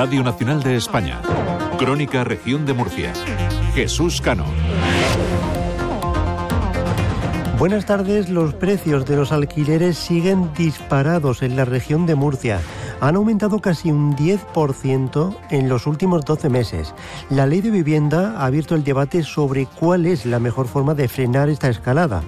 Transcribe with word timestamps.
Radio 0.00 0.22
Nacional 0.22 0.62
de 0.62 0.76
España. 0.76 1.20
Crónica 1.78 2.24
Región 2.24 2.64
de 2.64 2.72
Murcia. 2.72 3.12
Jesús 3.74 4.22
Cano. 4.22 4.46
Buenas 7.58 7.84
tardes. 7.84 8.30
Los 8.30 8.54
precios 8.54 9.04
de 9.04 9.16
los 9.16 9.30
alquileres 9.30 9.98
siguen 9.98 10.54
disparados 10.54 11.42
en 11.42 11.54
la 11.54 11.66
región 11.66 12.06
de 12.06 12.14
Murcia. 12.14 12.62
Han 13.02 13.16
aumentado 13.16 13.58
casi 13.58 13.90
un 13.90 14.16
10% 14.16 15.36
en 15.50 15.68
los 15.68 15.86
últimos 15.86 16.24
12 16.24 16.48
meses. 16.48 16.94
La 17.28 17.46
ley 17.46 17.60
de 17.60 17.70
vivienda 17.70 18.36
ha 18.38 18.46
abierto 18.46 18.74
el 18.74 18.84
debate 18.84 19.22
sobre 19.22 19.66
cuál 19.66 20.06
es 20.06 20.24
la 20.24 20.38
mejor 20.38 20.66
forma 20.66 20.94
de 20.94 21.08
frenar 21.08 21.50
esta 21.50 21.68
escalada. 21.68 22.22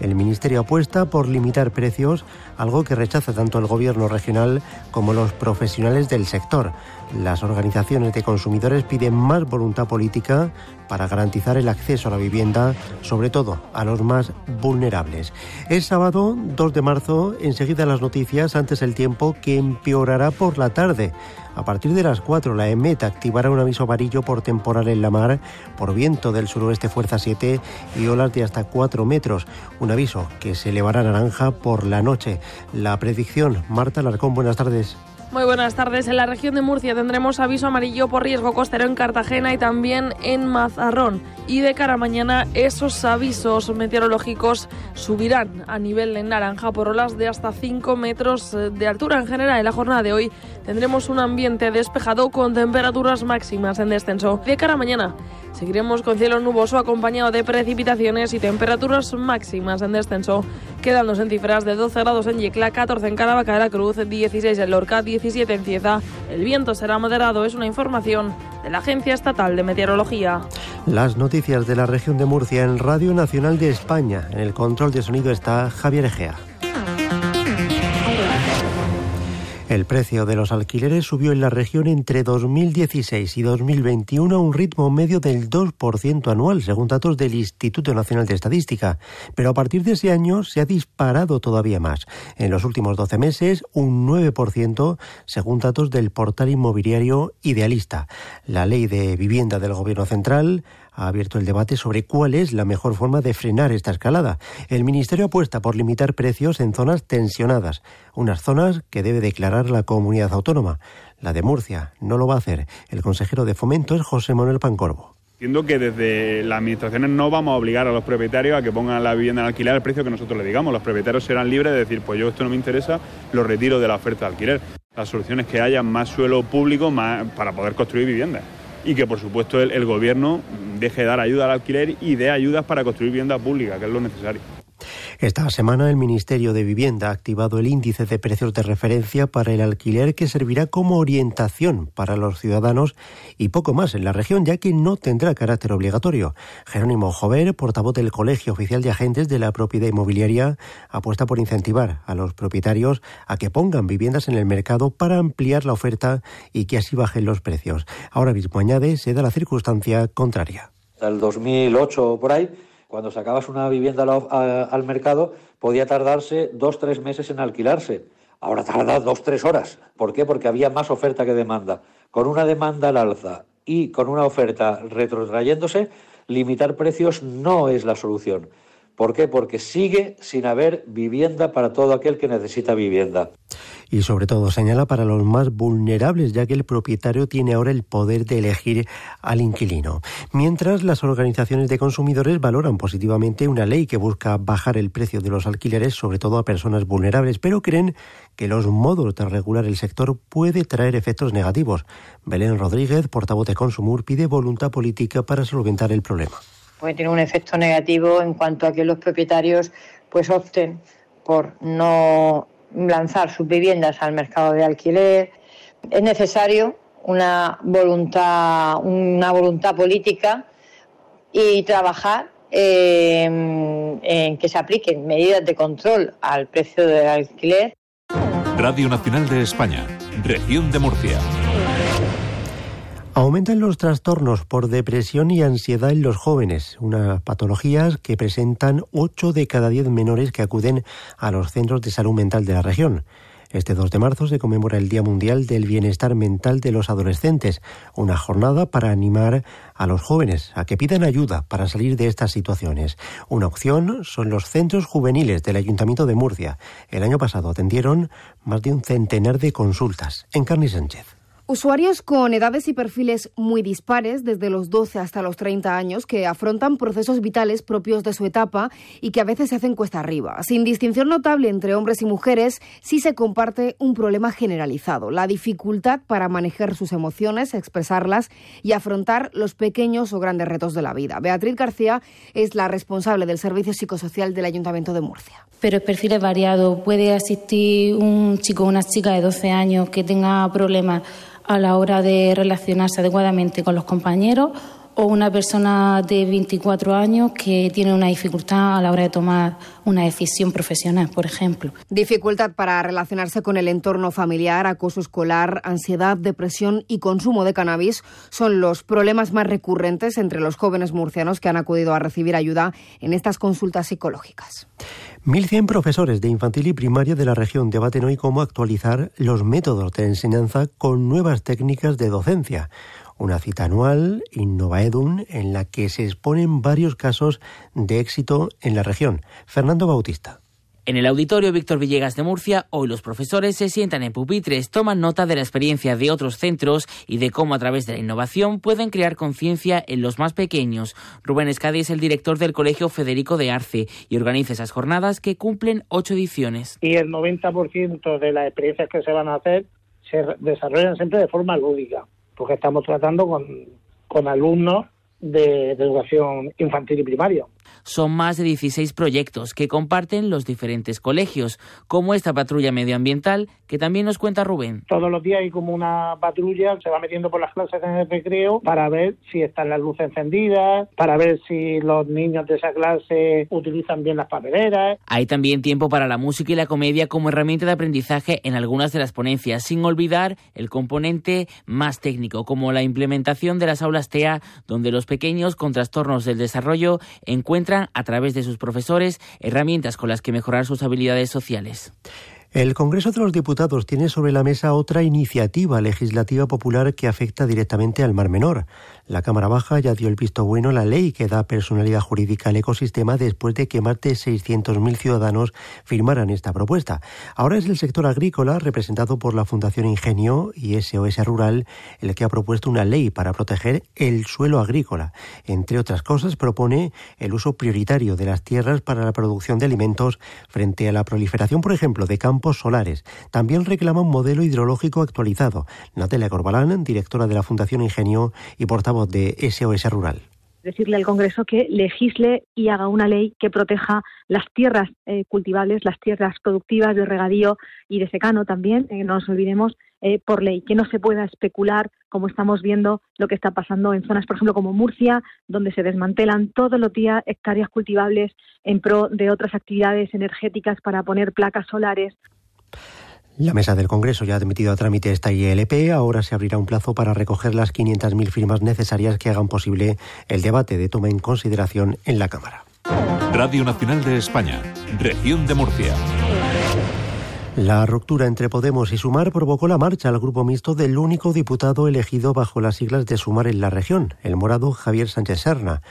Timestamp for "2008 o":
161.20-162.20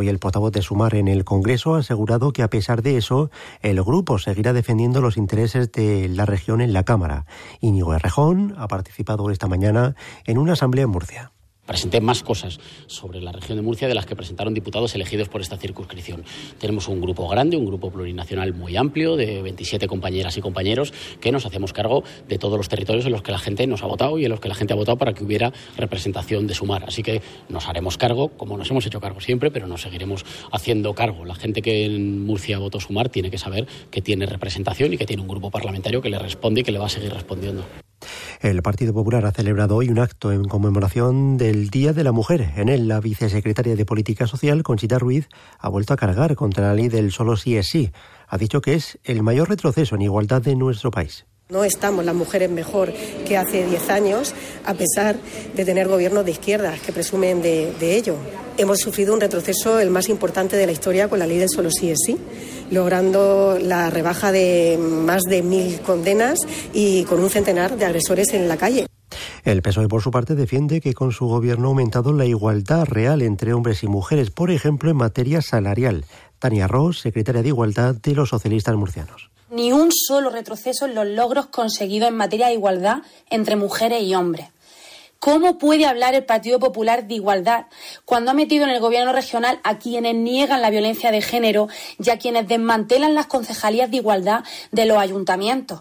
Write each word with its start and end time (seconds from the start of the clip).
Hoy 0.00 0.08
el 0.08 0.20
portavoz 0.20 0.52
de 0.52 0.62
Sumar 0.62 0.94
en 0.94 1.08
el 1.08 1.24
Congreso 1.24 1.74
ha 1.74 1.78
asegurado 1.78 2.32
que 2.32 2.44
a 2.44 2.50
pesar 2.50 2.82
de 2.82 2.96
eso, 2.96 3.32
el 3.62 3.82
grupo 3.82 4.20
seguirá 4.20 4.52
defendiendo 4.52 5.00
los 5.00 5.16
intereses 5.16 5.72
de 5.72 6.08
la 6.08 6.24
región 6.24 6.60
en 6.60 6.72
la 6.72 6.84
Cámara. 6.84 7.26
Íñigo 7.60 7.92
Errejón 7.94 8.54
ha 8.58 8.68
participado 8.68 9.28
esta 9.32 9.48
mañana 9.48 9.96
en 10.24 10.38
una 10.38 10.52
asamblea 10.52 10.84
en 10.84 10.90
Murcia 10.90 11.32
presenté 11.68 12.00
más 12.00 12.22
cosas 12.22 12.58
sobre 12.86 13.20
la 13.20 13.30
región 13.30 13.58
de 13.58 13.62
Murcia 13.62 13.86
de 13.86 13.94
las 13.94 14.06
que 14.06 14.16
presentaron 14.16 14.54
diputados 14.54 14.94
elegidos 14.94 15.28
por 15.28 15.42
esta 15.42 15.58
circunscripción. 15.58 16.24
Tenemos 16.58 16.88
un 16.88 17.00
grupo 17.00 17.28
grande, 17.28 17.58
un 17.58 17.66
grupo 17.66 17.90
plurinacional 17.90 18.54
muy 18.54 18.76
amplio, 18.76 19.16
de 19.16 19.42
27 19.42 19.86
compañeras 19.86 20.36
y 20.38 20.40
compañeros, 20.40 20.94
que 21.20 21.30
nos 21.30 21.44
hacemos 21.44 21.74
cargo 21.74 22.02
de 22.26 22.38
todos 22.38 22.56
los 22.56 22.70
territorios 22.70 23.04
en 23.04 23.12
los 23.12 23.22
que 23.22 23.32
la 23.32 23.38
gente 23.38 23.66
nos 23.66 23.82
ha 23.82 23.86
votado 23.86 24.18
y 24.18 24.24
en 24.24 24.30
los 24.30 24.40
que 24.40 24.48
la 24.48 24.54
gente 24.54 24.72
ha 24.72 24.76
votado 24.76 24.96
para 24.96 25.12
que 25.12 25.22
hubiera 25.22 25.52
representación 25.76 26.46
de 26.46 26.54
sumar. 26.54 26.84
Así 26.84 27.02
que 27.02 27.20
nos 27.50 27.68
haremos 27.68 27.98
cargo, 27.98 28.30
como 28.30 28.56
nos 28.56 28.70
hemos 28.70 28.86
hecho 28.86 29.00
cargo 29.00 29.20
siempre, 29.20 29.50
pero 29.50 29.66
nos 29.66 29.82
seguiremos 29.82 30.24
haciendo 30.50 30.94
cargo. 30.94 31.26
La 31.26 31.34
gente 31.34 31.60
que 31.60 31.84
en 31.84 32.24
Murcia 32.24 32.58
votó 32.58 32.80
sumar 32.80 33.10
tiene 33.10 33.30
que 33.30 33.36
saber 33.36 33.66
que 33.90 34.00
tiene 34.00 34.24
representación 34.24 34.94
y 34.94 34.96
que 34.96 35.04
tiene 35.04 35.20
un 35.20 35.28
grupo 35.28 35.50
parlamentario 35.50 36.00
que 36.00 36.08
le 36.08 36.18
responde 36.18 36.62
y 36.62 36.64
que 36.64 36.72
le 36.72 36.78
va 36.78 36.86
a 36.86 36.90
seguir 36.90 37.12
respondiendo. 37.12 37.64
El 38.40 38.62
Partido 38.62 38.92
Popular 38.92 39.26
ha 39.26 39.32
celebrado 39.32 39.74
hoy 39.74 39.88
un 39.88 39.98
acto 39.98 40.30
en 40.30 40.44
conmemoración 40.44 41.36
del 41.38 41.70
Día 41.70 41.92
de 41.92 42.04
la 42.04 42.12
Mujer. 42.12 42.52
En 42.56 42.68
él, 42.68 42.86
la 42.86 43.00
vicesecretaria 43.00 43.74
de 43.74 43.84
Política 43.84 44.28
Social, 44.28 44.62
Conchita 44.62 44.96
Ruiz, 45.00 45.28
ha 45.58 45.68
vuelto 45.68 45.92
a 45.92 45.96
cargar 45.96 46.36
contra 46.36 46.68
la 46.68 46.74
ley 46.74 46.88
del 46.88 47.10
solo 47.10 47.36
sí 47.36 47.56
es 47.56 47.66
sí. 47.66 47.90
Ha 48.28 48.38
dicho 48.38 48.60
que 48.60 48.74
es 48.74 49.00
el 49.02 49.24
mayor 49.24 49.48
retroceso 49.48 49.96
en 49.96 50.02
igualdad 50.02 50.40
de 50.40 50.54
nuestro 50.54 50.92
país. 50.92 51.26
No 51.50 51.64
estamos 51.64 52.04
las 52.04 52.14
mujeres 52.14 52.50
mejor 52.50 52.92
que 53.26 53.38
hace 53.38 53.64
10 53.64 53.88
años, 53.88 54.34
a 54.66 54.74
pesar 54.74 55.16
de 55.56 55.64
tener 55.64 55.88
gobiernos 55.88 56.26
de 56.26 56.32
izquierdas 56.32 56.78
que 56.78 56.92
presumen 56.92 57.40
de, 57.40 57.96
ello. 57.96 58.16
Hemos 58.58 58.80
sufrido 58.80 59.14
un 59.14 59.20
retroceso 59.22 59.80
el 59.80 59.88
más 59.88 60.10
importante 60.10 60.58
de 60.58 60.66
la 60.66 60.72
historia 60.72 61.08
con 61.08 61.18
la 61.18 61.26
ley 61.26 61.38
del 61.38 61.48
solo 61.48 61.70
sí 61.70 61.90
es 61.90 62.00
sí, 62.04 62.18
logrando 62.70 63.58
la 63.58 63.88
rebaja 63.88 64.30
de 64.30 64.78
más 64.78 65.22
de 65.22 65.42
mil 65.42 65.80
condenas 65.80 66.38
y 66.74 67.04
con 67.04 67.18
un 67.18 67.30
centenar 67.30 67.78
de 67.78 67.86
agresores 67.86 68.34
en 68.34 68.46
la 68.46 68.58
calle. 68.58 68.86
El 69.42 69.62
PSOE, 69.62 69.88
por 69.88 70.02
su 70.02 70.10
parte, 70.10 70.34
defiende 70.34 70.82
que 70.82 70.92
con 70.92 71.12
su 71.12 71.28
gobierno 71.28 71.68
ha 71.68 71.70
aumentado 71.70 72.12
la 72.12 72.26
igualdad 72.26 72.84
real 72.84 73.22
entre 73.22 73.54
hombres 73.54 73.82
y 73.82 73.86
mujeres, 73.86 74.30
por 74.30 74.50
ejemplo, 74.50 74.90
en 74.90 74.98
materia 74.98 75.40
salarial. 75.40 76.04
Tania 76.40 76.68
Ross, 76.68 77.00
secretaria 77.00 77.40
de 77.40 77.48
Igualdad 77.48 77.94
de 77.94 78.14
los 78.14 78.28
socialistas 78.28 78.76
murcianos 78.76 79.30
ni 79.50 79.72
un 79.72 79.90
solo 79.92 80.30
retroceso 80.30 80.86
en 80.86 80.94
los 80.94 81.06
logros 81.06 81.46
conseguidos 81.46 82.08
en 82.08 82.16
materia 82.16 82.48
de 82.48 82.54
igualdad 82.54 82.98
entre 83.30 83.56
mujeres 83.56 84.02
y 84.02 84.14
hombres. 84.14 84.48
¿Cómo 85.18 85.58
puede 85.58 85.84
hablar 85.84 86.14
el 86.14 86.24
Partido 86.24 86.60
Popular 86.60 87.08
de 87.08 87.14
igualdad 87.14 87.66
cuando 88.04 88.30
ha 88.30 88.34
metido 88.34 88.64
en 88.64 88.70
el 88.70 88.80
gobierno 88.80 89.12
regional 89.12 89.58
a 89.64 89.78
quienes 89.78 90.14
niegan 90.14 90.62
la 90.62 90.70
violencia 90.70 91.10
de 91.10 91.22
género 91.22 91.68
y 91.98 92.10
a 92.10 92.18
quienes 92.18 92.46
desmantelan 92.46 93.14
las 93.14 93.26
concejalías 93.26 93.90
de 93.90 93.96
igualdad 93.96 94.44
de 94.70 94.86
los 94.86 94.98
ayuntamientos? 94.98 95.80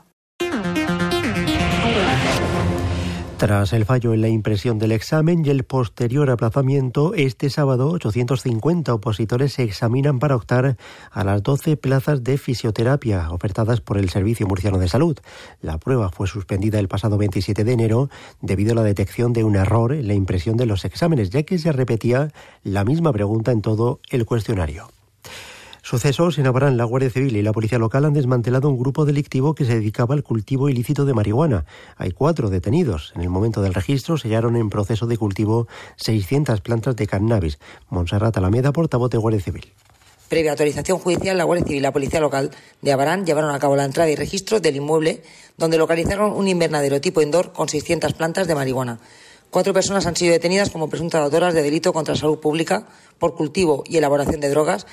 Tras 3.38 3.72
el 3.72 3.86
fallo 3.86 4.16
en 4.16 4.22
la 4.22 4.30
impresión 4.30 4.80
del 4.80 4.92
examen 4.92 5.46
y 5.46 5.50
el 5.50 5.64
posterior 5.64 6.32
aplazamiento, 6.32 7.14
este 7.14 7.52
sábado 7.52 7.92
850 7.92 8.92
opositores 8.92 9.54
se 9.54 9.64
examinan 9.64 10.18
para 10.18 10.36
optar 10.36 10.76
a 11.12 11.24
las 11.24 11.44
12 11.44 11.78
plazas 11.78 12.24
de 12.24 12.40
fisioterapia 12.40 13.30
ofertadas 13.30 13.80
por 13.80 14.00
el 14.00 14.10
Servicio 14.10 14.48
Murciano 14.48 14.80
de 14.80 14.90
Salud. 14.90 15.20
La 15.62 15.78
prueba 15.78 16.10
fue 16.10 16.26
suspendida 16.26 16.80
el 16.80 16.88
pasado 16.88 17.20
27 17.20 17.64
de 17.64 17.74
enero 17.74 18.10
debido 18.42 18.72
a 18.72 18.76
la 18.76 18.84
detección 18.84 19.34
de 19.34 19.44
un 19.44 19.56
error 19.56 19.94
en 19.94 20.08
la 20.08 20.16
impresión 20.16 20.58
de 20.58 20.66
los 20.66 20.84
exámenes, 20.84 21.30
ya 21.30 21.44
que 21.44 21.60
se 21.60 21.72
repetía 21.72 22.30
la 22.64 22.86
misma 22.86 23.14
pregunta 23.14 23.52
en 23.52 23.62
todo 23.62 24.00
el 24.10 24.26
cuestionario. 24.26 24.97
Sucesos 25.90 26.38
en 26.38 26.46
Abarán, 26.46 26.76
la 26.76 26.84
Guardia 26.84 27.10
Civil 27.10 27.38
y 27.38 27.42
la 27.42 27.54
Policía 27.54 27.80
Local 27.80 28.04
han 28.04 28.12
desmantelado 28.12 28.68
un 28.68 28.78
grupo 28.78 29.06
delictivo 29.06 29.56
que 29.56 29.64
se 29.64 29.76
dedicaba 29.76 30.16
al 30.16 30.22
cultivo 30.22 30.68
ilícito 30.68 31.06
de 31.06 31.14
marihuana. 31.14 31.64
Hay 31.96 32.12
cuatro 32.12 32.50
detenidos. 32.50 33.14
En 33.16 33.22
el 33.22 33.30
momento 33.30 33.62
del 33.62 33.74
registro 33.74 34.18
sellaron 34.18 34.58
en 34.58 34.70
proceso 34.70 35.08
de 35.08 35.16
cultivo 35.16 35.70
600 35.96 36.60
plantas 36.60 36.98
de 36.98 37.08
cannabis. 37.08 37.58
Monserrat 37.88 38.36
Alameda, 38.36 38.74
portavoz 38.74 39.10
de 39.12 39.18
Guardia 39.18 39.40
Civil. 39.40 39.72
Previa 40.28 40.52
autorización 40.52 41.00
judicial, 41.00 41.38
la 41.38 41.46
Guardia 41.46 41.66
Civil 41.66 41.80
y 41.80 41.84
la 41.84 41.94
Policía 41.94 42.20
Local 42.20 42.52
de 42.82 42.92
Abarán 42.92 43.26
llevaron 43.26 43.56
a 43.56 43.60
cabo 43.60 43.78
la 43.78 43.86
entrada 43.86 44.10
y 44.10 44.18
registro 44.18 44.60
del 44.60 44.76
inmueble, 44.76 45.24
donde 45.56 45.78
localizaron 45.78 46.34
un 46.34 46.50
invernadero 46.50 47.00
tipo 47.00 47.22
indoor 47.22 47.54
con 47.54 47.70
600 47.70 48.12
plantas 48.12 48.46
de 48.46 48.56
marihuana. 48.56 49.00
Cuatro 49.52 49.74
personas 49.74 50.06
han 50.06 50.18
sido 50.18 50.34
detenidas 50.34 50.70
como 50.70 50.90
presuntas 50.90 51.22
autoras 51.22 51.54
de 51.54 51.64
delito 51.64 51.94
contra 51.94 52.14
la 52.14 52.20
salud 52.20 52.40
pública 52.40 52.88
por 53.20 53.36
cultivo 53.36 53.86
y 53.88 53.96
elaboración 53.96 54.42
de 54.42 54.50
drogas 54.50 54.86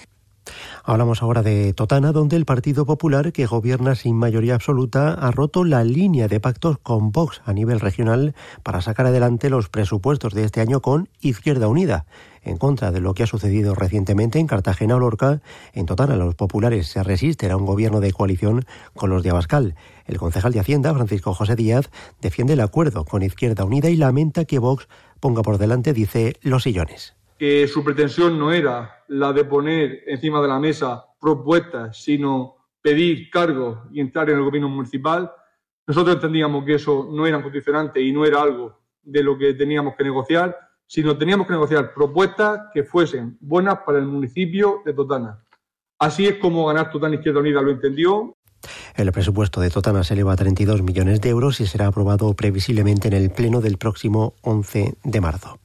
Hablamos 0.83 1.23
ahora 1.23 1.43
de 1.43 1.73
Totana, 1.73 2.13
donde 2.13 2.37
el 2.37 2.45
Partido 2.45 2.85
Popular, 2.85 3.33
que 3.33 3.47
gobierna 3.47 3.95
sin 3.95 4.17
mayoría 4.17 4.55
absoluta, 4.55 5.15
ha 5.15 5.31
roto 5.31 5.65
la 5.65 5.83
línea 5.85 6.29
de 6.29 6.41
pactos 6.41 6.79
con 6.79 7.11
Vox 7.11 7.41
a 7.47 7.53
nivel 7.53 7.81
regional 7.81 8.35
para 8.63 8.83
sacar 8.83 9.07
adelante 9.07 9.49
los 9.49 9.69
presupuestos 9.69 10.35
de 10.35 10.45
este 10.45 10.61
año 10.61 10.81
con 10.81 11.09
Izquierda 11.21 11.69
Unida. 11.69 12.05
En 12.43 12.59
contra 12.59 12.93
de 12.93 13.01
lo 13.01 13.15
que 13.15 13.23
ha 13.23 13.27
sucedido 13.27 13.75
recientemente 13.75 14.39
en 14.39 14.47
Cartagena 14.47 14.97
o 14.97 14.99
Lorca, 14.99 15.41
en 15.73 15.87
Totana 15.87 16.17
los 16.17 16.35
populares 16.35 16.89
se 16.89 17.03
resisten 17.03 17.51
a 17.51 17.57
un 17.57 17.65
gobierno 17.65 18.01
de 18.01 18.13
coalición 18.13 18.67
con 18.95 19.09
los 19.09 19.23
de 19.23 19.31
Abascal. 19.31 19.77
El 20.05 20.19
concejal 20.19 20.53
de 20.53 20.61
Hacienda, 20.61 20.93
Francisco 20.93 21.33
José 21.33 21.57
Díaz, 21.57 21.91
defiende 22.21 22.53
el 22.53 22.61
acuerdo 22.61 23.07
con 23.07 23.23
Izquierda 23.23 23.65
Unida 23.65 23.89
y 23.89 23.97
lamenta 23.97 24.45
que 24.45 24.59
Vox 24.59 24.89
ponga 25.21 25.41
por 25.41 25.57
delante, 25.57 25.95
dice, 25.95 26.37
los 26.43 26.65
sillones 26.65 27.15
que 27.38 27.67
su 27.69 27.83
pretensión 27.83 28.38
no 28.38 28.53
era 28.53 29.05
la 29.09 29.33
de 29.33 29.45
poner 29.45 30.03
encima 30.07 30.41
de 30.41 30.49
la 30.49 30.59
mesa 30.59 31.05
propuestas, 31.21 31.97
sino 32.03 32.57
pedir 32.81 33.31
cargos 33.31 33.79
y 33.93 34.00
entrar 34.00 34.29
en 34.31 34.37
el 34.37 34.45
gobierno 34.45 34.69
municipal. 34.69 35.33
Nosotros 35.87 36.17
entendíamos 36.17 36.64
que 36.64 36.75
eso 36.75 37.09
no 37.11 37.26
era 37.26 37.43
condicionante 37.43 38.00
y 38.00 38.12
no 38.12 38.25
era 38.25 38.43
algo 38.43 38.79
de 39.03 39.23
lo 39.23 39.37
que 39.37 39.55
teníamos 39.55 39.95
que 39.97 40.05
negociar, 40.05 40.57
sino 40.87 41.17
teníamos 41.17 41.47
que 41.47 41.55
negociar 41.55 41.95
propuestas 41.95 42.69
que 42.73 42.85
fuesen 42.85 43.37
buenas 43.41 43.79
para 43.87 43.99
el 43.99 44.07
municipio 44.07 44.83
de 44.85 44.93
Totana. 44.93 45.43
Así 45.99 46.26
es 46.26 46.35
como 46.35 46.67
Ganar 46.67 46.91
Totana 46.91 47.14
Izquierda 47.14 47.41
Unida 47.41 47.62
lo 47.62 47.71
entendió. 47.71 48.37
El 48.95 49.12
presupuesto 49.12 49.61
de 49.61 49.71
Totana 49.71 50.05
se 50.05 50.14
eleva 50.14 50.33
a 50.33 50.37
32 50.37 50.83
millones 50.83 51.21
de 51.21 51.31
euros 51.31 51.61
y 51.61 51.67
será 51.67 51.87
aprobado 51.87 52.35
previsiblemente 52.35 53.09
en 53.09 53.14
el 53.14 53.31
Pleno 53.31 53.61
del 53.61 53.79
próximo 53.79 54.35
11 54.43 54.95
de 55.03 55.21
marzo. 55.21 55.59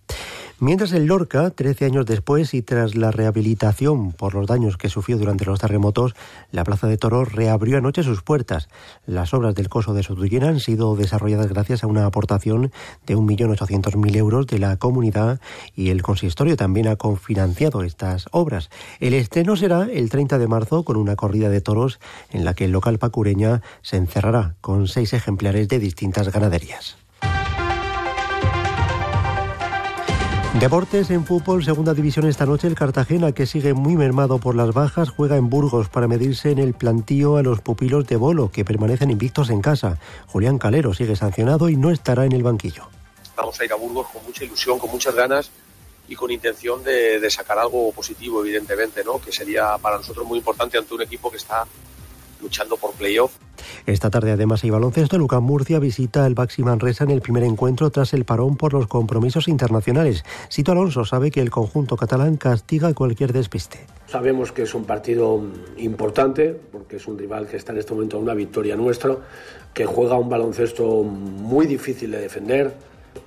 Mientras 0.61 0.91
en 0.91 1.07
Lorca, 1.07 1.51
13 1.51 1.85
años 1.85 2.05
después 2.05 2.53
y 2.53 2.61
tras 2.61 2.93
la 2.93 3.11
rehabilitación 3.11 4.11
por 4.11 4.33
los 4.33 4.45
daños 4.45 4.75
que 4.75 4.89
sufrió 4.89 5.17
durante 5.17 5.45
los 5.45 5.57
terremotos, 5.57 6.15
la 6.51 6.65
Plaza 6.65 6.87
de 6.87 6.97
Toros 6.97 7.31
reabrió 7.31 7.77
anoche 7.77 8.03
sus 8.03 8.23
puertas. 8.23 8.67
Las 9.05 9.33
obras 9.33 9.55
del 9.55 9.69
coso 9.69 9.93
de 9.93 10.03
Sotullena 10.03 10.49
han 10.49 10.59
sido 10.59 10.97
desarrolladas 10.97 11.47
gracias 11.47 11.85
a 11.85 11.87
una 11.87 12.05
aportación 12.05 12.73
de 13.05 13.15
1.800.000 13.15 14.17
euros 14.17 14.47
de 14.47 14.59
la 14.59 14.75
comunidad 14.75 15.39
y 15.77 15.91
el 15.91 16.01
consistorio 16.01 16.57
también 16.57 16.89
ha 16.89 16.97
confinanciado 16.97 17.83
estas 17.83 18.25
obras. 18.31 18.69
El 18.99 19.13
estreno 19.13 19.55
será 19.55 19.83
el 19.83 20.09
30 20.09 20.39
de 20.39 20.47
marzo 20.49 20.83
con 20.83 20.97
una 20.97 21.15
corrida 21.15 21.47
de 21.47 21.61
toros 21.61 22.01
en 22.31 22.43
la 22.43 22.53
que 22.53 22.65
el 22.65 22.71
local 22.71 22.99
pacureña 22.99 23.61
se 23.81 23.95
encerrará 23.95 24.55
con 24.59 24.89
seis 24.89 25.13
ejemplares 25.13 25.69
de 25.69 25.79
distintas 25.79 26.33
ganaderías. 26.33 26.97
Deportes 30.55 31.11
en 31.11 31.27
fútbol, 31.27 31.63
segunda 31.63 31.93
división 31.93 32.25
esta 32.25 32.47
noche, 32.47 32.67
el 32.67 32.73
Cartagena, 32.73 33.33
que 33.33 33.45
sigue 33.45 33.75
muy 33.75 33.95
mermado 33.95 34.39
por 34.39 34.55
las 34.55 34.73
bajas, 34.73 35.09
juega 35.09 35.37
en 35.37 35.47
Burgos 35.47 35.89
para 35.89 36.07
medirse 36.07 36.49
en 36.49 36.57
el 36.57 36.73
plantío 36.73 37.37
a 37.37 37.43
los 37.43 37.61
pupilos 37.61 38.07
de 38.07 38.15
Bolo, 38.15 38.49
que 38.49 38.65
permanecen 38.65 39.11
invictos 39.11 39.51
en 39.51 39.61
casa. 39.61 39.99
Julián 40.25 40.57
Calero 40.57 40.95
sigue 40.95 41.15
sancionado 41.15 41.69
y 41.69 41.77
no 41.77 41.91
estará 41.91 42.25
en 42.25 42.31
el 42.31 42.41
banquillo. 42.41 42.89
Vamos 43.35 43.59
a 43.59 43.65
ir 43.65 43.71
a 43.71 43.75
Burgos 43.75 44.07
con 44.11 44.25
mucha 44.25 44.43
ilusión, 44.43 44.79
con 44.79 44.89
muchas 44.89 45.13
ganas 45.13 45.51
y 46.07 46.15
con 46.15 46.31
intención 46.31 46.83
de, 46.83 47.19
de 47.19 47.29
sacar 47.29 47.59
algo 47.59 47.91
positivo, 47.91 48.43
evidentemente, 48.43 49.03
¿no? 49.03 49.21
que 49.21 49.31
sería 49.31 49.77
para 49.77 49.97
nosotros 49.97 50.25
muy 50.25 50.39
importante 50.39 50.79
ante 50.79 50.95
un 50.95 51.03
equipo 51.03 51.29
que 51.29 51.37
está 51.37 51.63
luchando 52.41 52.77
por 52.77 52.93
playoff. 52.93 53.37
Esta 53.85 54.09
tarde 54.09 54.31
además 54.31 54.63
hay 54.63 54.69
baloncesto. 54.69 55.17
Lucas 55.17 55.41
Murcia 55.41 55.79
visita 55.79 56.25
el 56.25 56.35
Baxi 56.35 56.63
Manresa 56.63 57.03
en 57.03 57.11
el 57.11 57.21
primer 57.21 57.43
encuentro 57.43 57.89
tras 57.89 58.13
el 58.13 58.25
parón 58.25 58.55
por 58.55 58.73
los 58.73 58.87
compromisos 58.87 59.47
internacionales. 59.47 60.23
Sito 60.49 60.71
Alonso 60.71 61.05
sabe 61.05 61.31
que 61.31 61.41
el 61.41 61.49
conjunto 61.49 61.97
catalán 61.97 62.37
castiga 62.37 62.93
cualquier 62.93 63.33
despiste. 63.33 63.79
Sabemos 64.07 64.51
que 64.51 64.63
es 64.63 64.73
un 64.73 64.85
partido 64.85 65.41
importante 65.77 66.59
porque 66.71 66.97
es 66.97 67.07
un 67.07 67.17
rival 67.17 67.47
que 67.47 67.57
está 67.57 67.71
en 67.71 67.79
este 67.79 67.93
momento 67.93 68.17
a 68.17 68.19
una 68.19 68.33
victoria 68.33 68.75
nuestra, 68.75 69.17
que 69.73 69.85
juega 69.85 70.17
un 70.17 70.29
baloncesto 70.29 71.03
muy 71.03 71.67
difícil 71.67 72.11
de 72.11 72.19
defender 72.19 72.73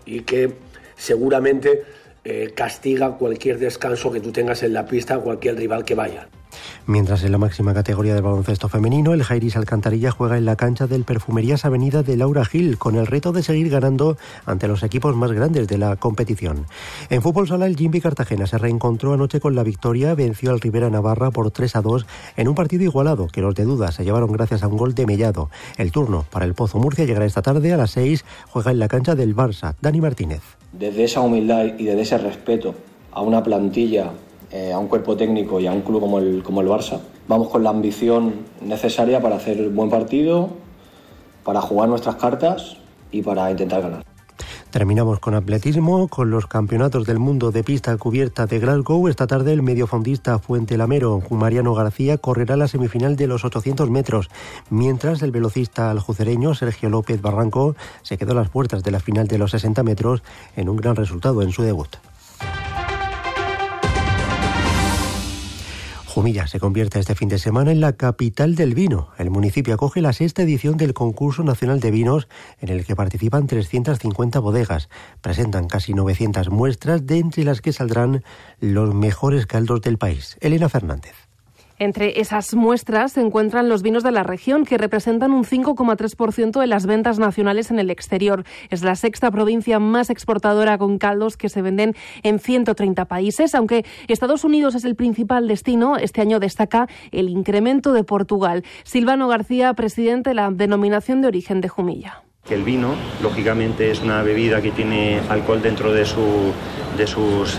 y 0.04 0.20
que 0.20 0.54
seguramente 0.96 1.84
eh, 2.24 2.52
castiga 2.54 3.16
cualquier 3.16 3.58
descanso 3.58 4.12
que 4.12 4.20
tú 4.20 4.30
tengas 4.32 4.62
en 4.62 4.72
la 4.72 4.86
pista 4.86 5.14
a 5.14 5.18
cualquier 5.18 5.56
rival 5.56 5.84
que 5.84 5.94
vaya. 5.94 6.28
Mientras 6.86 7.22
en 7.24 7.32
la 7.32 7.38
máxima 7.38 7.74
categoría 7.74 8.14
del 8.14 8.22
baloncesto 8.22 8.68
femenino, 8.68 9.14
el 9.14 9.22
Jairis 9.22 9.56
Alcantarilla 9.56 10.10
juega 10.10 10.36
en 10.36 10.44
la 10.44 10.56
cancha 10.56 10.86
del 10.86 11.04
Perfumerías 11.04 11.64
Avenida 11.64 12.02
de 12.02 12.16
Laura 12.16 12.44
Gil, 12.44 12.78
con 12.78 12.96
el 12.96 13.06
reto 13.06 13.32
de 13.32 13.42
seguir 13.42 13.70
ganando 13.70 14.16
ante 14.46 14.68
los 14.68 14.82
equipos 14.82 15.16
más 15.16 15.32
grandes 15.32 15.68
de 15.68 15.78
la 15.78 15.96
competición. 15.96 16.66
En 17.10 17.22
fútbol 17.22 17.48
sala, 17.48 17.66
el 17.66 17.76
Jimby 17.76 18.00
Cartagena 18.00 18.46
se 18.46 18.58
reencontró 18.58 19.12
anoche 19.12 19.40
con 19.40 19.54
la 19.54 19.62
victoria, 19.62 20.14
venció 20.14 20.50
al 20.50 20.60
Rivera 20.60 20.90
Navarra 20.90 21.30
por 21.30 21.50
3 21.50 21.76
a 21.76 21.82
2 21.82 22.06
en 22.36 22.48
un 22.48 22.54
partido 22.54 22.84
igualado, 22.84 23.28
que 23.28 23.40
los 23.40 23.54
de 23.54 23.64
duda 23.64 23.92
se 23.92 24.04
llevaron 24.04 24.32
gracias 24.32 24.62
a 24.62 24.68
un 24.68 24.76
gol 24.76 24.94
de 24.94 25.06
Mellado. 25.06 25.50
El 25.76 25.92
turno 25.92 26.26
para 26.30 26.44
el 26.44 26.54
Pozo 26.54 26.78
Murcia 26.78 27.04
llegará 27.04 27.26
esta 27.26 27.42
tarde 27.42 27.72
a 27.72 27.76
las 27.76 27.92
6, 27.92 28.24
juega 28.48 28.70
en 28.70 28.78
la 28.78 28.88
cancha 28.88 29.14
del 29.14 29.36
Barça. 29.36 29.74
Dani 29.80 30.00
Martínez. 30.00 30.42
Desde 30.72 31.04
esa 31.04 31.20
humildad 31.20 31.66
y 31.78 31.84
desde 31.84 32.02
ese 32.02 32.18
respeto 32.18 32.74
a 33.12 33.20
una 33.22 33.42
plantilla 33.42 34.12
eh, 34.52 34.72
a 34.72 34.78
un 34.78 34.86
cuerpo 34.86 35.16
técnico 35.16 35.60
y 35.60 35.66
a 35.66 35.72
un 35.72 35.80
club 35.80 36.00
como 36.00 36.18
el, 36.18 36.42
como 36.42 36.60
el 36.60 36.68
Barça. 36.68 37.00
Vamos 37.26 37.48
con 37.48 37.62
la 37.62 37.70
ambición 37.70 38.44
necesaria 38.60 39.20
para 39.20 39.36
hacer 39.36 39.70
buen 39.70 39.88
partido, 39.88 40.50
para 41.42 41.60
jugar 41.60 41.88
nuestras 41.88 42.16
cartas 42.16 42.76
y 43.10 43.22
para 43.22 43.50
intentar 43.50 43.82
ganar. 43.82 44.04
Terminamos 44.72 45.20
con 45.20 45.34
atletismo, 45.34 46.08
con 46.08 46.30
los 46.30 46.46
campeonatos 46.46 47.06
del 47.06 47.18
mundo 47.18 47.50
de 47.50 47.62
pista 47.62 47.94
cubierta 47.98 48.46
de 48.46 48.58
Glasgow. 48.58 49.06
Esta 49.06 49.26
tarde 49.26 49.52
el 49.52 49.62
mediofondista 49.62 50.38
Fuente 50.38 50.78
Lamero, 50.78 51.22
Mariano 51.28 51.74
García, 51.74 52.16
correrá 52.16 52.56
la 52.56 52.68
semifinal 52.68 53.14
de 53.14 53.26
los 53.26 53.44
800 53.44 53.90
metros, 53.90 54.30
mientras 54.70 55.20
el 55.20 55.30
velocista 55.30 55.90
aljucereño 55.90 56.54
Sergio 56.54 56.88
López 56.88 57.20
Barranco 57.20 57.76
se 58.00 58.16
quedó 58.16 58.32
a 58.32 58.36
las 58.36 58.48
puertas 58.48 58.82
de 58.82 58.90
la 58.92 59.00
final 59.00 59.28
de 59.28 59.36
los 59.36 59.50
60 59.50 59.82
metros 59.82 60.22
en 60.56 60.70
un 60.70 60.76
gran 60.76 60.96
resultado 60.96 61.42
en 61.42 61.52
su 61.52 61.62
debut. 61.62 61.88
Jumilla 66.12 66.46
se 66.46 66.60
convierte 66.60 66.98
este 66.98 67.14
fin 67.14 67.30
de 67.30 67.38
semana 67.38 67.72
en 67.72 67.80
la 67.80 67.94
capital 67.94 68.54
del 68.54 68.74
vino. 68.74 69.08
El 69.16 69.30
municipio 69.30 69.72
acoge 69.72 70.02
la 70.02 70.12
sexta 70.12 70.42
edición 70.42 70.76
del 70.76 70.92
concurso 70.92 71.42
nacional 71.42 71.80
de 71.80 71.90
vinos 71.90 72.28
en 72.60 72.68
el 72.68 72.84
que 72.84 72.94
participan 72.94 73.46
350 73.46 74.38
bodegas. 74.38 74.90
Presentan 75.22 75.68
casi 75.68 75.94
900 75.94 76.50
muestras 76.50 77.06
de 77.06 77.16
entre 77.16 77.44
las 77.44 77.62
que 77.62 77.72
saldrán 77.72 78.22
los 78.60 78.94
mejores 78.94 79.46
caldos 79.46 79.80
del 79.80 79.96
país. 79.96 80.36
Elena 80.42 80.68
Fernández. 80.68 81.31
Entre 81.82 82.20
esas 82.20 82.54
muestras 82.54 83.10
se 83.10 83.20
encuentran 83.20 83.68
los 83.68 83.82
vinos 83.82 84.04
de 84.04 84.12
la 84.12 84.22
región, 84.22 84.64
que 84.64 84.78
representan 84.78 85.32
un 85.32 85.42
5,3% 85.42 86.60
de 86.60 86.66
las 86.68 86.86
ventas 86.86 87.18
nacionales 87.18 87.72
en 87.72 87.80
el 87.80 87.90
exterior. 87.90 88.44
Es 88.70 88.84
la 88.84 88.94
sexta 88.94 89.32
provincia 89.32 89.80
más 89.80 90.08
exportadora 90.08 90.78
con 90.78 90.98
caldos 90.98 91.36
que 91.36 91.48
se 91.48 91.60
venden 91.60 91.96
en 92.22 92.38
130 92.38 93.06
países. 93.06 93.56
Aunque 93.56 93.84
Estados 94.06 94.44
Unidos 94.44 94.76
es 94.76 94.84
el 94.84 94.94
principal 94.94 95.48
destino, 95.48 95.96
este 95.96 96.20
año 96.20 96.38
destaca 96.38 96.86
el 97.10 97.28
incremento 97.28 97.92
de 97.92 98.04
Portugal. 98.04 98.62
Silvano 98.84 99.26
García, 99.26 99.74
presidente 99.74 100.30
de 100.30 100.34
la 100.34 100.52
denominación 100.52 101.20
de 101.20 101.26
origen 101.26 101.60
de 101.60 101.68
Jumilla. 101.68 102.22
Que 102.46 102.54
el 102.54 102.62
vino, 102.62 102.94
lógicamente, 103.20 103.90
es 103.90 104.02
una 104.02 104.22
bebida 104.22 104.62
que 104.62 104.70
tiene 104.70 105.20
alcohol 105.28 105.60
dentro 105.60 105.92
de, 105.92 106.04
su, 106.04 106.52
de, 106.96 107.08
sus, 107.08 107.58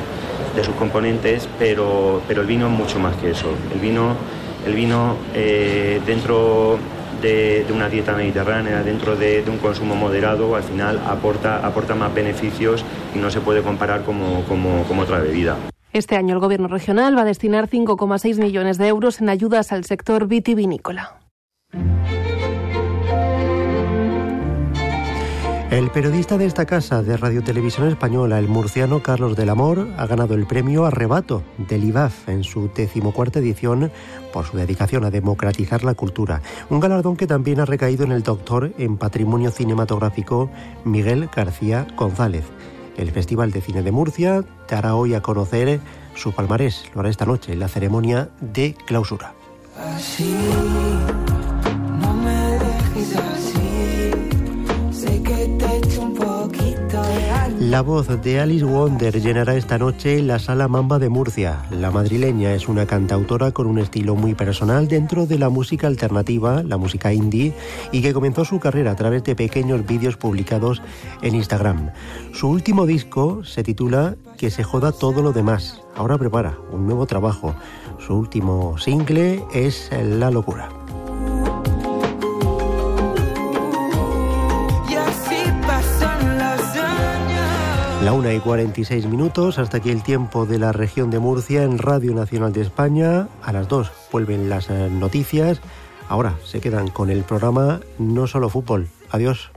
de 0.56 0.64
sus 0.64 0.76
componentes, 0.76 1.48
pero, 1.58 2.22
pero 2.28 2.42
el 2.42 2.48
vino 2.48 2.68
es 2.68 2.74
mucho 2.74 3.00
más 3.00 3.16
que 3.18 3.32
eso. 3.32 3.48
El 3.74 3.80
vino, 3.80 4.16
el 4.66 4.74
vino 4.74 5.16
eh, 5.34 6.02
dentro 6.06 6.78
de, 7.22 7.66
una 7.74 7.90
dieta 7.90 8.14
mediterránea, 8.14 8.84
dentro 8.84 9.16
de, 9.16 9.44
un 9.48 9.58
consumo 9.58 9.96
moderado, 9.96 10.56
al 10.56 10.64
final 10.64 11.02
aporta, 11.08 11.66
aporta 11.66 11.96
más 11.96 12.14
beneficios 12.14 12.84
y 13.16 13.20
no 13.20 13.32
se 13.32 13.40
puede 13.40 13.62
comparar 13.62 14.04
como, 14.04 14.44
como, 14.44 14.84
como 14.84 15.04
otra 15.04 15.20
bebida. 15.20 15.58
Este 15.94 16.16
año 16.16 16.34
el 16.34 16.40
Gobierno 16.40 16.68
regional 16.68 17.16
va 17.16 17.22
a 17.22 17.26
destinar 17.26 17.70
5,6 17.70 18.40
millones 18.40 18.78
de 18.78 18.88
euros 18.88 19.22
en 19.22 19.30
ayudas 19.30 19.72
al 19.72 19.86
sector 19.86 20.28
vitivinícola. 20.28 21.23
El 25.74 25.90
periodista 25.90 26.38
de 26.38 26.46
esta 26.46 26.68
casa 26.68 27.02
de 27.02 27.18
Radio 27.18 27.44
Televisión 27.44 27.88
Española, 27.88 28.38
el 28.38 28.48
murciano 28.48 29.02
Carlos 29.02 29.36
del 29.36 29.50
Amor, 29.50 29.88
ha 29.98 30.06
ganado 30.06 30.36
el 30.36 30.46
premio 30.46 30.86
Arrebato 30.86 31.42
del 31.58 31.86
IBAF 31.86 32.30
en 32.30 32.44
su 32.44 32.70
decimocuarta 32.76 33.40
edición 33.40 33.92
por 34.32 34.46
su 34.46 34.56
dedicación 34.56 35.04
a 35.04 35.10
democratizar 35.10 35.84
la 35.84 35.96
cultura. 35.96 36.44
Un 36.70 36.80
galardón 36.80 37.18
que 37.18 37.26
también 37.26 37.60
ha 37.60 37.66
recaído 37.66 38.04
en 38.04 38.12
el 38.12 38.22
doctor 38.22 38.72
en 38.78 38.98
patrimonio 38.98 39.50
cinematográfico 39.50 40.52
Miguel 40.86 41.28
García 41.36 41.88
González. 41.96 42.46
El 42.96 43.10
Festival 43.10 43.50
de 43.50 43.62
Cine 43.62 43.82
de 43.82 43.92
Murcia 43.92 44.44
dará 44.70 44.94
hoy 44.94 45.16
a 45.16 45.24
conocer 45.24 45.80
su 46.14 46.34
palmarés. 46.34 46.84
Lo 46.94 47.00
hará 47.00 47.10
esta 47.10 47.26
noche 47.26 47.54
en 47.54 47.60
la 47.60 47.68
ceremonia 47.68 48.30
de 48.42 48.76
clausura. 48.86 49.34
La 57.70 57.82
voz 57.82 58.22
de 58.22 58.42
Alice 58.42 58.66
Wonder 58.66 59.22
llenará 59.22 59.56
esta 59.56 59.78
noche 59.78 60.22
la 60.22 60.38
Sala 60.38 60.68
Mamba 60.68 61.00
de 61.00 61.08
Murcia. 61.08 61.64
La 61.72 61.92
madrileña 61.92 62.54
es 62.54 62.68
una 62.68 62.86
cantautora 62.86 63.52
con 63.52 63.68
un 63.68 63.80
estilo 63.80 64.16
muy 64.16 64.36
personal 64.36 64.90
dentro 64.90 65.26
de 65.26 65.40
la 65.40 65.48
música 65.48 65.88
alternativa, 65.88 66.62
la 66.62 66.76
música 66.76 67.14
indie, 67.14 67.54
y 67.94 68.02
que 68.02 68.14
comenzó 68.14 68.44
su 68.44 68.60
carrera 68.60 68.92
a 68.92 68.96
través 68.98 69.24
de 69.24 69.38
pequeños 69.38 69.88
vídeos 69.88 70.18
publicados 70.18 70.82
en 71.22 71.36
Instagram. 71.36 71.92
Su 72.34 72.50
último 72.50 72.86
disco 72.86 73.46
se 73.46 73.64
titula 73.64 74.18
Que 74.38 74.52
se 74.52 74.66
joda 74.66 74.92
todo 74.92 75.22
lo 75.22 75.32
demás. 75.32 75.82
Ahora 75.96 76.18
prepara 76.18 76.58
un 76.74 76.86
nuevo 76.86 77.06
trabajo. 77.06 77.56
Su 77.98 78.16
último 78.16 78.78
single 78.78 79.42
es 79.54 79.90
La 80.04 80.30
locura. 80.32 80.83
La 88.04 88.12
una 88.12 88.34
y 88.34 88.40
46 88.42 89.06
minutos, 89.06 89.58
hasta 89.60 89.78
aquí 89.78 89.90
el 89.90 90.04
tiempo 90.04 90.46
de 90.46 90.60
la 90.60 90.74
región 90.74 91.10
de 91.10 91.20
Murcia 91.20 91.64
en 91.64 91.78
Radio 91.78 92.14
Nacional 92.14 92.52
de 92.52 92.60
España. 92.60 93.30
A 93.42 93.54
las 93.54 93.70
dos 93.70 93.94
vuelven 94.12 94.50
las 94.50 94.70
eh, 94.70 94.90
noticias. 94.92 95.62
Ahora 96.10 96.38
se 96.44 96.60
quedan 96.60 96.90
con 96.90 97.10
el 97.10 97.24
programa 97.24 97.80
No 98.00 98.28
Solo 98.28 98.50
Fútbol. 98.50 98.90
Adiós. 99.10 99.52